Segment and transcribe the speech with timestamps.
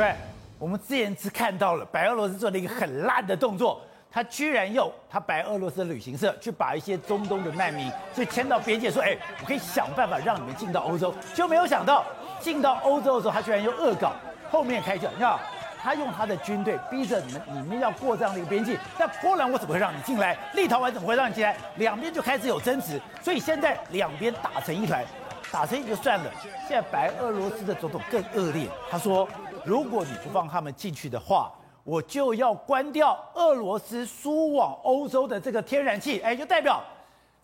[0.00, 0.14] 对？
[0.58, 3.80] 我们之前是看到了白俄罗斯做了一个很烂的动作，
[4.12, 12.04] 他居然用他白俄罗斯的旅行社去把一些中东的难民就迁到边界，说：“哎，我可以想办法让你们进到欧洲。”就没有想到
[12.38, 14.12] 进到欧洲的时候，他居然又恶搞，
[14.50, 15.40] 后面开讲你知道，
[15.82, 18.78] 他用他的军队逼着你们，你们要过这样的一个边境。
[18.96, 20.38] 那波兰我怎么会让你进来？
[20.54, 21.56] 立陶宛怎么会让你进来？
[21.74, 25.04] 两边就开始有争执，所以现在两边打成一团。
[25.52, 26.32] 打成一就算了，
[26.66, 28.66] 现在白俄罗斯的总统更恶劣。
[28.90, 29.28] 他说，
[29.66, 31.52] 如果你不放他们进去的话，
[31.84, 36.20] 我就要关掉俄罗斯输往欧洲的这个天然气。
[36.20, 36.82] 哎，就代表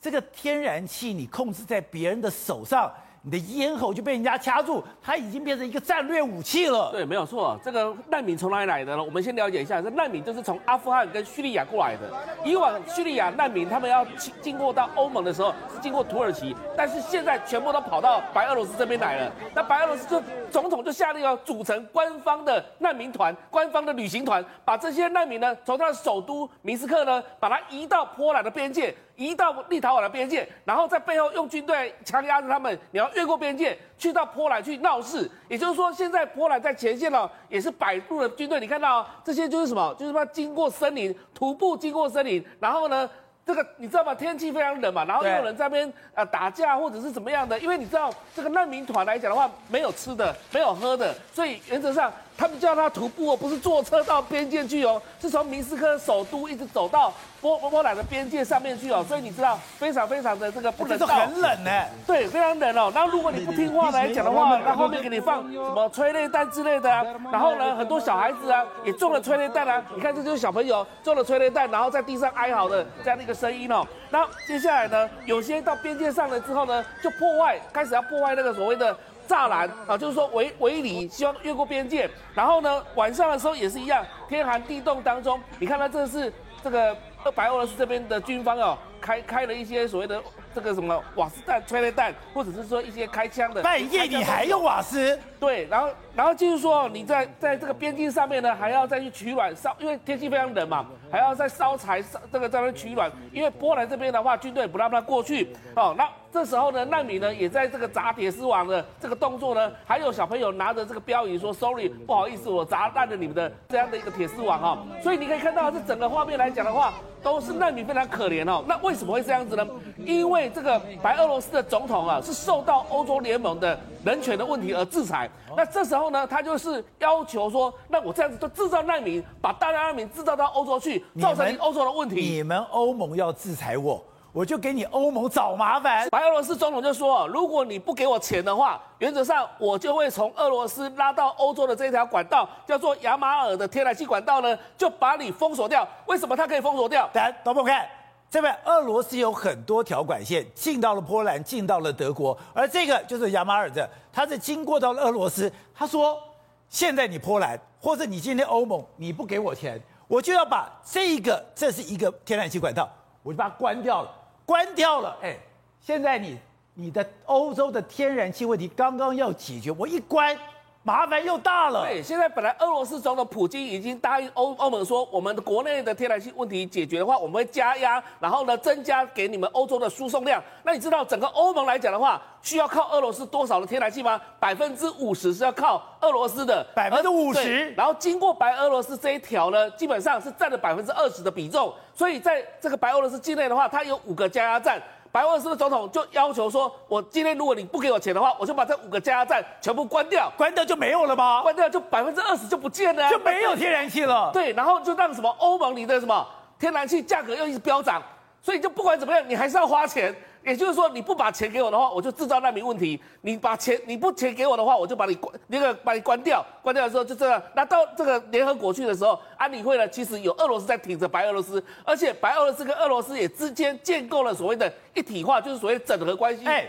[0.00, 2.90] 这个天然气你控制在别人的手上。
[3.28, 6.90] 你的咽喉就被人家掐住，它已经变成一个战略武器了。
[6.90, 7.60] 对，没有错。
[7.62, 9.04] 这个难民从哪里来的呢？
[9.04, 12.10] 我们先了解一下，这难民就是从阿富汗跟叙利亚过来的。
[12.42, 19.30] 以往叙利亚难民他们要经经过到欧盟的时候是经过土耳其，但是现在全部都跑到白俄罗斯这边来了。
[19.54, 28.94] 那白俄罗斯就总统就下令要组成官方的难民团、官方的旅行团，把这些难民呢从他的首都明斯克呢，把它移到波兰的边界。
[29.18, 35.28] 移到立陶宛的边界，然后在背后用军队强压着他们，你要越过边界去到波兰去闹事。
[35.48, 38.60] 也就是说，现在波兰在前线呢，也是摆布了军队。
[38.60, 39.92] 你看到这些就是什么？
[39.98, 43.10] 就是说经过森林，徒步经过森林，然后呢，
[43.44, 44.14] 这个你知道吗？
[44.14, 47.58] 天气非常冷嘛，然后又有人在那边呃打架或者是怎么样的。
[47.58, 52.12] 因为你知道这个难民团来讲的话，没有吃的，没有喝的，所以原则上。
[52.38, 61.70] 他们叫他徒步哦，不是坐车到边界去哦，是从明斯克首都一直走到波波兰的边界上面去哦，所以你知道非常非常的这个不能到，很冷呢，
[62.06, 62.92] 对，非常冷哦。
[62.94, 73.84] 那如果你不听话来讲的话，那后面给你放什么催泪弹之类的啊，然后呢，很多小孩子啊也中了催泪弹啊，你看这就是小朋友中了催泪弹，然后在地上哀嚎的这样的一个声音哦。
[74.10, 78.96] 那接下来呢，有些到边界上了之后呢，就破坏，开始要破坏那个所谓的。
[79.28, 82.08] 栅栏啊，就是说围围篱，希望越过边界。
[82.34, 86.32] 然后呢，晚上的时候也是一样，天寒地冻当中，你看到这是
[86.64, 86.96] 这个
[87.34, 90.20] 白俄罗斯这边的军方哦，开开了一些所谓的
[90.54, 93.62] 这个什么瓦斯弹、催泪弹，或者是说一些开枪的。
[93.62, 95.18] 半夜你还用瓦斯？
[95.40, 106.08] 对，然后然后就是说你在在这个边境上面呢，还要再去取暖烧，因为天气非常冷嘛，还要再烧柴烧这个在那取暖，因为波兰这边的话，军队不让他过去哦，那。
[106.30, 114.78] 这时候呢，难民呢也在这个砸铁丝网的这个动作呢，还有小朋友拿着这个标语说 “sorry”，不好意思，我砸烂了你们的这样的一个铁丝网哈。
[115.02, 118.62] 所以你可以看到，这整个画面来讲的话，都是难民非常可怜哦。
[118.68, 119.66] 那为什么会这样子呢？
[119.96, 125.27] 因为这个白俄罗斯的总统啊，是受到欧洲联盟的人权的问题而制裁。
[125.56, 132.16] 那这时候呢，他就是要求说，那我这样子就制造难民，把大量难民制造到欧洲去，造成欧洲的问题。
[132.16, 134.02] 你们欧盟要制裁我？
[134.30, 136.06] 我就给你欧盟找麻烦。
[136.10, 145.86] 白俄罗斯总统就说：“如果你不给我钱的话，原则上我就会从俄罗斯拉到欧洲的这条管道，叫做亚马尔的天然气管道呢，就把你封锁掉。
[146.06, 147.08] 为什么他可以封锁掉？
[147.14, 147.88] 来，导播看，
[148.30, 155.50] 这边俄罗斯有很多条管线进到了波兰，进到了德国，而这个就是亚马尔的，它是经过到了俄罗斯。
[155.74, 156.20] 他说，
[156.68, 162.88] 现在你波兰或者你今天欧盟，你不给我钱，我就要把这个，这是一个天然气管道，
[163.22, 164.14] 我就把它关掉了。”
[164.48, 165.36] 关掉了，哎，
[165.80, 166.38] 现在你
[166.72, 170.34] 你的欧洲的天然气问题刚刚要解决，我一关，
[170.82, 171.82] 麻烦又大了。
[171.84, 180.42] 对，现在本来俄罗斯总统普京已经答应欧欧盟说，我们的国内的天然气问题解决的话，我们会加压，然后呢增加给你们欧洲的输送量。
[180.62, 184.18] 那你知道整个欧盟来讲的话，需要靠俄罗斯多少的天然气吗？
[184.40, 187.70] 百分之五十是要靠俄罗斯的，百分之五十。
[187.72, 191.70] 然后经过白俄罗斯这一条呢，基本上是占了百分之二十的比重。
[191.92, 194.80] 所以在这个白俄罗斯境内的话，它有五个加压站。
[195.10, 201.40] 白俄罗斯的总统就要求说：“我今天如果你不给我钱的话，我就把这五个加油站全部关掉，关掉就没有了吗？
[201.42, 204.30] 关掉就百分之二十就不见了，就没有天然气了。
[204.32, 206.26] 对，然后就让什么欧盟里的什么
[206.58, 208.02] 天然气价格又一直飙涨，
[208.42, 210.14] 所以就不管怎么样，你还是要花钱。”
[210.48, 216.42] 也就是说，你不把钱给我的话，我就制造难民问题；你把钱，你不钱给我的话，我就把你关，那个把你关掉。
[216.62, 217.40] 关掉的时候就这样。
[217.54, 226.46] 那到这个联合国去的时候，安理会呢，其实有俄罗斯在挺着白俄罗斯，而且白俄罗斯跟俄罗斯也之间建构了所谓的一体化，就是所谓整合关系。
[226.46, 226.66] 哎，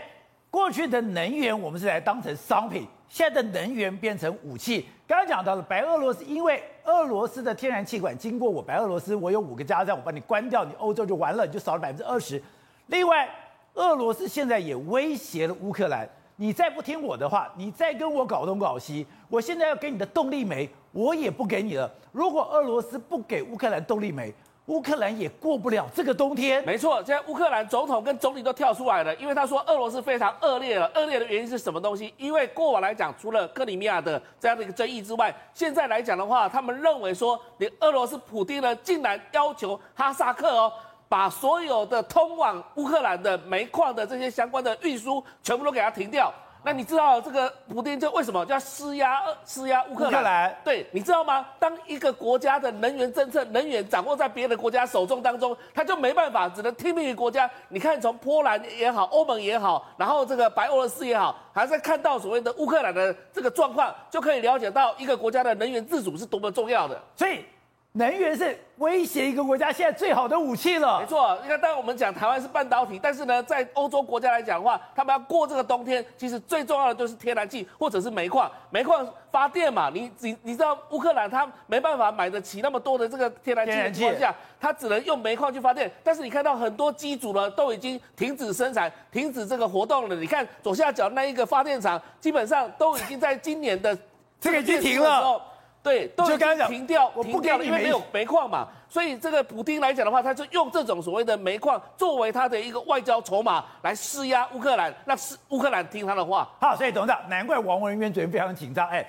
[0.50, 4.86] 过去的能源我们是来当成商品，现在的能源变成武器。
[5.08, 12.42] 刚刚讲到了白俄罗斯，因为俄罗斯的天然气管经过我白俄罗斯，我有五个加油站，我把你关掉，你欧洲就完了，你就少了百分之二十。
[12.88, 13.26] 另外。
[13.74, 21.90] 俄罗斯现在也威胁了乌克兰，你再不听我的话，你再跟我搞东搞西，我现在要给你的动力煤，我也不给你了。
[22.12, 24.34] 如果俄罗斯不给乌克兰动力煤，
[24.66, 26.64] 乌克兰也过不了这个冬天。
[26.64, 30.88] 没错，现在乌克兰总统跟总理都跳出来了，因为他说俄罗斯非常恶劣了。
[30.94, 32.12] 恶劣的原因是什么东西？
[32.16, 40.72] 因为过往来讲，除了克里米亚的这样的一个争议之外，现在来讲的话，他们认为说，你俄罗斯普丁呢，竟然要求哈萨克哦，
[41.10, 46.32] 把所有的通往乌克兰的煤矿的这些相关的运输，全部都给它停掉。
[46.62, 50.12] 那你知道这个普丁就为什么叫施压施压乌克兰？
[50.12, 51.44] 克兰对，你知道吗？
[51.58, 57.50] 当一个国家的能源政策、能源掌握在别的国家手中当中，他就没办法，只能听命于国家。
[57.70, 66.96] 你看，从波兰也好，欧盟也好，然后这个白俄罗斯也好，还是看到所谓的乌克兰的这个状况，就可以了解到一个国家的能源自主是多么重要的。
[67.16, 67.44] 所以。
[67.92, 71.00] 能源是威胁一个国家现在最好的武器了。
[71.00, 78.48] 没错，你看，当然我们讲台湾是半导体，但是呢，在欧洲国家来讲的话，他们要过这个冬天，其实最重要的就是天然气或者是煤矿。
[78.70, 85.90] 煤矿发电嘛，你你你知道乌克兰他没办法买得起那么多的这个天然气的情况下，他只能用煤矿去发电。
[86.04, 90.14] 但是你看到很多机组呢都已经停止生产、停止这个活动了。
[90.14, 93.98] 你看左下角那一个发电厂，基本上都已经在今年的
[94.40, 95.42] 这个已经停了。
[95.82, 98.68] 对，都已经停掉，我不停掉了，因为没有煤矿嘛。
[98.86, 106.46] 所以这个普丁来讲的话，他就用这种所谓的煤矿作为他的一个外交筹码来施压乌克兰，让是乌克兰听他的话。
[106.60, 108.86] 好，所以董事长，难怪王文渊昨天非常紧张。
[108.88, 109.02] 哎，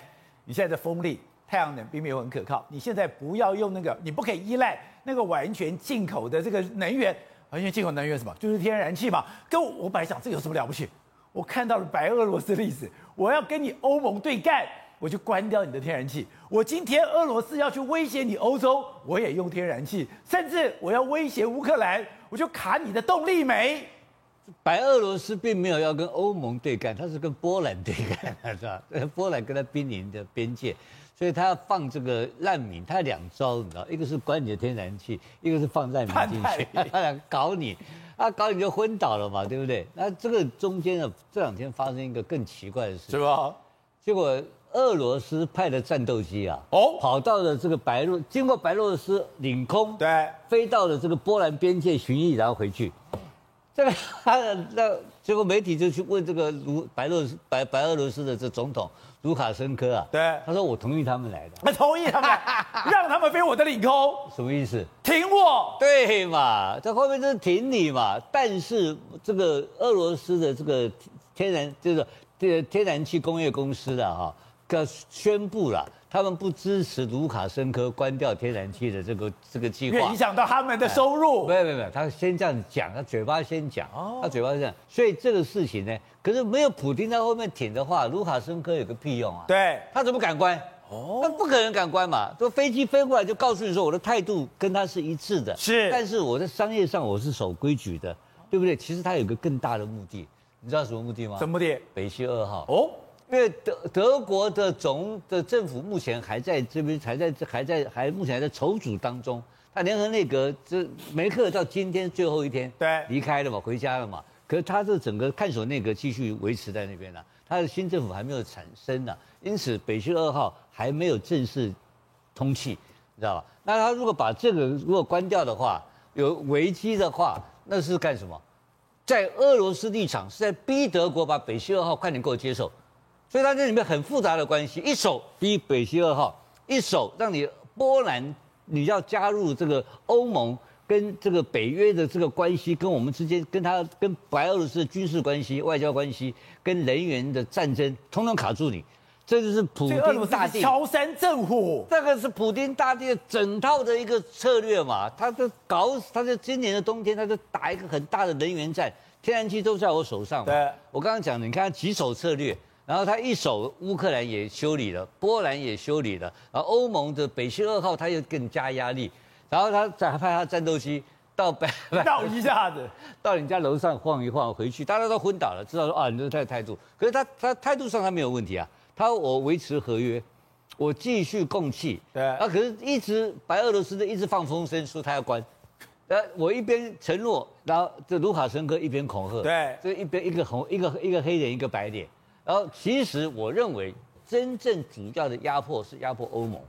[0.45, 7.13] 你现在的风力、太阳能并没有很可靠，你现在不要用那个，你不可以依赖那个完全进口的这个能源，
[7.49, 8.33] 完全进口能源什么？
[8.39, 9.25] 就是天然气嘛。
[9.49, 10.87] 跟我，我本来想这有什么了不起？
[11.33, 14.65] 我看到了白俄罗斯的例子，我要跟你欧盟对干。
[15.01, 16.27] 我就关掉你的天然气。
[16.47, 20.07] 我今天俄罗斯要去威胁你欧洲，我也用天然气。
[20.29, 23.83] 甚至我要威胁乌克兰，我就卡你的动力煤。
[24.61, 28.83] 白俄罗斯并没有要跟欧盟对干，他是跟波兰对干， 是吧？
[29.15, 30.75] 波兰跟他濒临的边界，
[31.17, 37.75] 所以他要放这个难民，他有两招，你知道，一个是关你的天然气，一个是放难民进去， 他俩搞你，
[38.17, 39.87] 啊，搞你就昏倒了嘛，对不对？
[39.95, 43.55] 那这个中间呢，这两天发生一个更奇怪的事，是吧？
[44.05, 44.39] 结果。
[44.73, 52.91] 俄罗斯派的战斗机啊，哦，跑到了这个白洛，经过白俄罗斯领空，对，飞到了这个波兰边界巡弋，然后回去。
[53.73, 53.91] 这个
[54.23, 54.37] 他
[54.73, 58.89] 那结果媒体就去问这个卢白洛斯白白俄罗斯的这总统
[59.21, 62.29] 卢卡申科啊，对，他说我同意他们来的，我 同意他们，
[62.91, 64.85] 让他们飞我的领空，什么意思？
[65.01, 66.77] 停我，对嘛？
[66.79, 68.19] 这后面就是停你嘛。
[68.31, 70.91] 但是这个俄罗斯的这个
[71.33, 72.05] 天然就是
[72.37, 74.33] 这个天然气工业公司的哈。
[74.75, 81.47] 要宣布了，他们不支持卢卡申科关掉天然气的这个这个计划，影响到他们的收入。
[81.47, 89.45] 没有没有没有，他先这样讲，他嘴巴先讲，哦他嘴巴是这样，所以这个事情呢，可是没有普京在后面挺的话，卢卡申科有个屁用啊？
[89.47, 90.59] 对，他怎么敢关？
[90.89, 98.13] 哦，他不可能敢关嘛，都飞机飞过来就告诉你说我的态度跟他是一致的，是，但是我在商业上我是守规矩的，
[98.49, 98.75] 对不对？
[98.75, 100.27] 其实他有个更大的目的，
[100.59, 101.37] 你知道什么目的吗？
[101.37, 101.79] 什么目的？
[101.93, 102.65] 北溪二号。
[102.67, 102.89] 哦。
[103.31, 109.41] 因为德德国的总的政府目前还在这边，还在还在还目前还在筹组当中。
[109.73, 114.21] 他联合内阁这梅克到今天最后一天，对，离开了嘛，回家了嘛。
[114.45, 121.73] 可是他是整个看守内阁继续维持在那边呢，他的新政府还没有产生呢，因此北溪二号还没有正式
[122.35, 122.71] 通气，
[123.15, 123.45] 你知道吧？
[123.63, 125.81] 那他如果把这个如果关掉的话，
[126.15, 128.41] 有危机的话，那是干什么？
[129.05, 132.69] 在俄罗斯立场是在逼德国把北溪二号快点给我接受。
[133.31, 136.37] 所以它这里面很复杂的关系，一手逼北溪二号，
[136.67, 137.47] 一手让你
[137.77, 148.83] 波兰你要加入这个欧盟跟这个北约的这个关系，跟我们之间跟他跟白俄罗斯的军事关系、外交关系、跟人员的战争，通通卡住你。
[149.25, 155.09] 这就是普丁大帝敲山震虎，这个是普丁大帝的整套的一个策略嘛。
[155.11, 158.91] 他就搞，他就今年的冬天，他就打一个很大的能源战，
[159.21, 160.43] 天然气都在我手上。
[160.43, 162.57] 对，我刚刚讲的，你看他几手策略。
[162.91, 169.09] 然后他一手乌克兰也修理了，波兰也修理了，然后欧盟的北溪二号他又更加压力，
[169.49, 171.01] 然后他再派他战斗机
[171.33, 171.65] 到北
[172.03, 172.85] 绕一下子，
[173.23, 180.21] 到你家楼上晃一晃回去，大家都昏倒了，知道说啊，你这态态度，可是他他态度上他没有问题啊，他我维持合约，
[180.75, 185.41] 我继续供气，对，啊可是一直白俄罗斯的一直放风声说他要关，
[186.09, 192.05] 呃我一边承诺，然后这卢卡申科一边恐吓，对，这一边一个红一个一个黑脸一个白脸。
[192.51, 193.95] 然后，其实我认为，
[194.27, 196.59] 真正主要的压迫是压迫欧盟，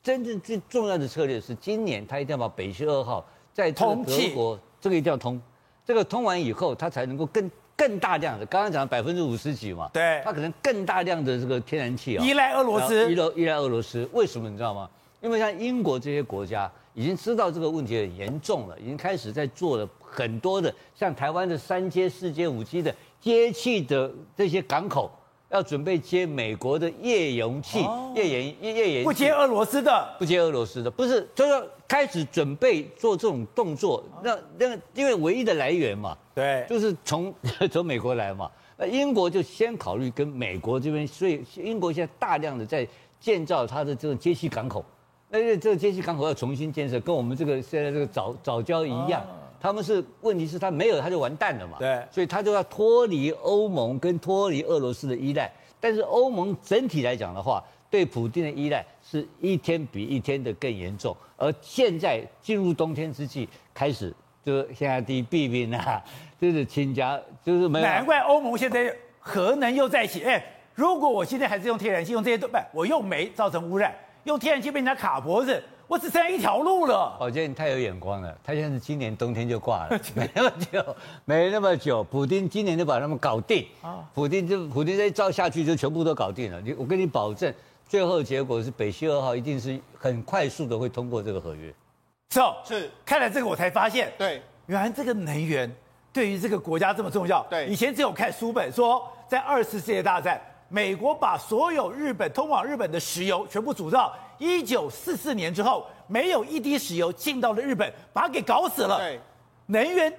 [0.00, 5.42] 真正最重要的策略是，今年他一定要把北溪二号在这个德国这个一定要通，
[5.84, 14.88] 这个通完以后，他才能够更更大量的，刚刚讲的百分之五十几嘛，对，他可能更大量的这个天然气啊，依赖俄罗斯，依赖依赖俄罗斯，为什么你知道吗？
[15.20, 25.10] 因为像英国这些国家已经知道这个问题很严重了，已经开始在做了很多的像台湾的三阶、四阶、五阶的接气的这些港口。
[25.54, 27.78] 要准备接美国的页岩气，
[28.12, 34.02] 页岩页页岩，不接俄罗斯的，不接俄罗斯的，不是，就是开始准备做这种动作。
[34.20, 37.32] 那那因为唯一的来源嘛，对，就是从
[37.70, 38.50] 从美国来嘛。
[38.76, 42.84] 那英国就先考虑跟美国这边，所以英国现在大量的在
[43.20, 44.84] 建造它的这种接气港口。
[45.30, 49.24] 那因为这个接气港口要重新建设，跟我们这个现在这个早早礁一样。
[49.64, 55.50] 他们是问题是他没有他就完蛋了嘛，对，所以他就要脱离欧盟跟脱离俄罗斯的依赖。
[55.80, 61.16] 但是欧盟整体来讲的话，对普京的依赖是一天比一天的更严重。
[61.38, 64.12] 而现在进入冬天之际，开始
[64.44, 66.04] 就是现在第一避冰啊，
[66.38, 67.86] 就是亲家，就是没有。
[67.86, 70.22] 难怪欧盟现在核能又在一起。
[70.24, 70.44] 哎，
[70.74, 73.94] 如果我现在还是用天然气，用这些都不，我用煤造成污染，
[74.24, 75.62] 用天然气被人家卡脖子。
[75.86, 77.16] 我只剩下一条路了。
[77.18, 78.36] 宝杰，你太有眼光了。
[78.42, 82.02] 他现在是今年冬天就挂了， 没那么久，没那么久。
[82.04, 83.66] 普丁今年就把他们搞定。
[83.82, 86.60] 啊，普丁就普丁这一招下去就全部都搞定了。
[86.60, 87.52] 你我跟你保证，
[87.86, 91.72] 最后结果是北溪二号一定是很快速的会通过这个合约。
[92.30, 92.90] 是哦，是。
[93.04, 95.70] 看了这个我才发现，对，原来这个能源
[96.12, 97.44] 对于这个国家这么重要。
[97.50, 104.12] 对，以前只有看书本说，在二次世界大战，美国把所有日本通往日本的石油全部煮到。
[104.38, 108.98] 一九四四年之后，没有一滴石油进到了日本，把它给搞死了。
[108.98, 109.20] 对，
[109.66, 110.12] 能源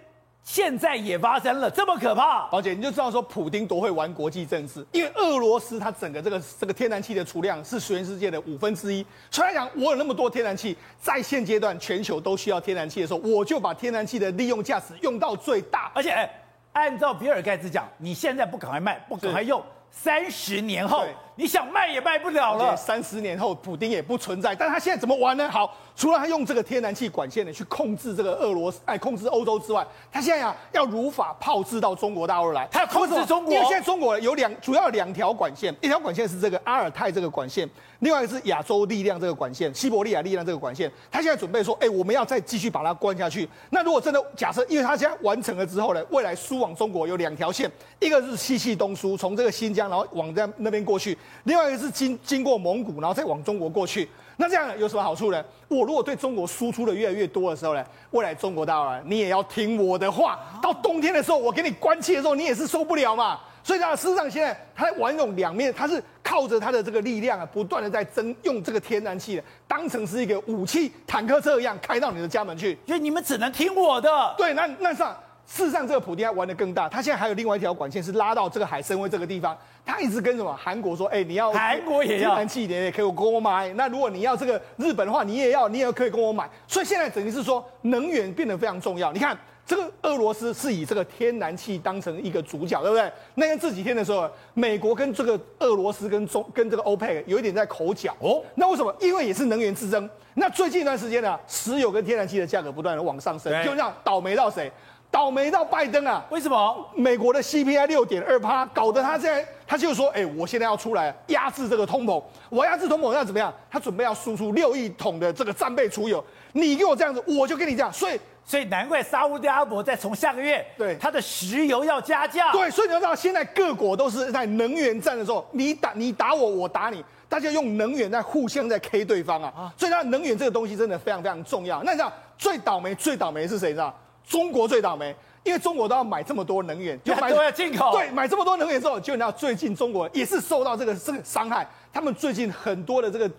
[0.44, 2.48] 现在也发生了，这么可怕。
[2.48, 9.06] 宝杰，你就知道说普丁多会玩国际政治，因为俄罗斯它整个这个这个天然气的储量是全世界的五分之一。
[9.32, 15.92] 所以来讲，我有那么多天然气，在现阶段全球都需要天然气的时候，我就把天然气的利用价值用到最大。
[15.96, 16.30] 而且，哎，
[16.74, 19.62] 按照比尔盖茨讲，你现在不赶快卖，不赶快用。
[19.90, 21.06] 三十年后，
[21.36, 22.76] 你想卖也卖不了了。
[22.76, 25.50] 三十年后，普丁也不存在，但他现在怎么玩呢？
[25.50, 25.76] 好。
[25.98, 32.68] 除了他用这个天然气管线呢去控制这个俄罗斯，哎，控制欧洲之外，他现在呀要如法炮制到中国大陆来。
[32.70, 37.66] 他要控制中国，因为现在中国有两，主要两条管线，一条管线是这个阿尔泰这个管线，
[38.00, 40.92] 另外一个是亚洲力量这个管线，西伯利亚力量这个管线。
[41.10, 43.48] 他现在准备说，哎，我们要再继续把它关下去。
[43.70, 54.10] 那如果真的假设，因为他现在完成了之后呢，未来输往中国有两条线，一个是西气东输，从这个新疆然后往在那边过去，另外一个是经经过蒙古，然后再往中国过去。
[54.38, 55.42] 那这样有什么好处呢？
[55.70, 60.40] 我如果对中国输出的越来越多的时候呢，未来中国大陆你也要听我的话。
[60.62, 63.40] 到冬天的时候，我给你关气的时候，你也是受不了嘛。
[63.64, 72.78] 所以呢，事实上现在他在玩这种两面，他是靠着他的这个力量啊，不断的在增用这个天然气，当成是一个武器，坦克车一样开到你的家门去。
[72.86, 74.36] 所以你们只能听我的。
[74.38, 75.16] 对，那那上。
[75.48, 83.72] 事实上，这个普丁还玩的更大，他现在还有另外一条管线是拉到这个海参崴这个地方，他一直跟什么韩国说，哎，你要 韩国也要天然气，你也可以跟我买。
[83.74, 86.50] 那如果你要这个日本的话，你也要，你也可以跟我买。
[86.68, 89.14] 所以现在等于是说，能源变得非常重要。
[89.14, 89.38] 你看，
[89.68, 93.12] 这个俄罗斯是以这个天然气当成一个主角，对不对？
[93.36, 98.42] 那天这几天的时候，美国跟这个俄罗斯跟中跟这个欧佩克有一点在口角哦。
[98.56, 98.94] 那为什么？
[99.00, 100.10] 因为也是能源之争。
[100.34, 104.70] 那最近一段时间呢，石油跟天然气的价格不断的往上升，就这样倒霉到谁？
[105.16, 106.22] 倒霉到拜登啊！
[106.30, 106.90] 为什么？
[106.94, 113.54] 美国的 CPI 六点二趴，搞得他现在他就说：“哎、欸，我现在要出来压制这个通膨，我压制通膨要怎么样？
[113.72, 116.22] 他准备要输出六亿桶的这个战备储油。
[116.52, 117.94] 你给我这样子，我就跟你这样。
[117.94, 122.52] 所以，所以难怪沙乌地阿拉伯在从下个月对他的石油要加价。
[122.52, 129.54] 对，所以你要知道，现在各国都是在能源战的时候，你打你打我，我打你，大家用能源在互相在 K 对方啊。
[129.56, 131.82] 啊所以，那能源这个东西真的非常非常重要。
[131.84, 133.70] 那你知道最倒霉最倒霉是谁？
[133.70, 133.98] 你知道？
[134.28, 137.92] 中国最倒霉，因为中国都要买这么多能源，就买都要进口。
[137.94, 141.68] 对，买这么多能源之后，就你知道最近中国也是受到这个这个伤害。
[141.94, 143.30] 他们最近很多的这个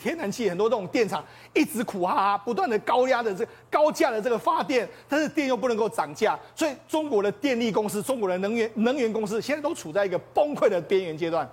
[0.00, 11.48] 天然气，很多这种电厂一直苦哈哈，不断的高压的这高价的这个发电，但是电又不能够涨价，所以中国的电力公司、中国的能源能源公司现在都处在一个崩溃的边缘阶段。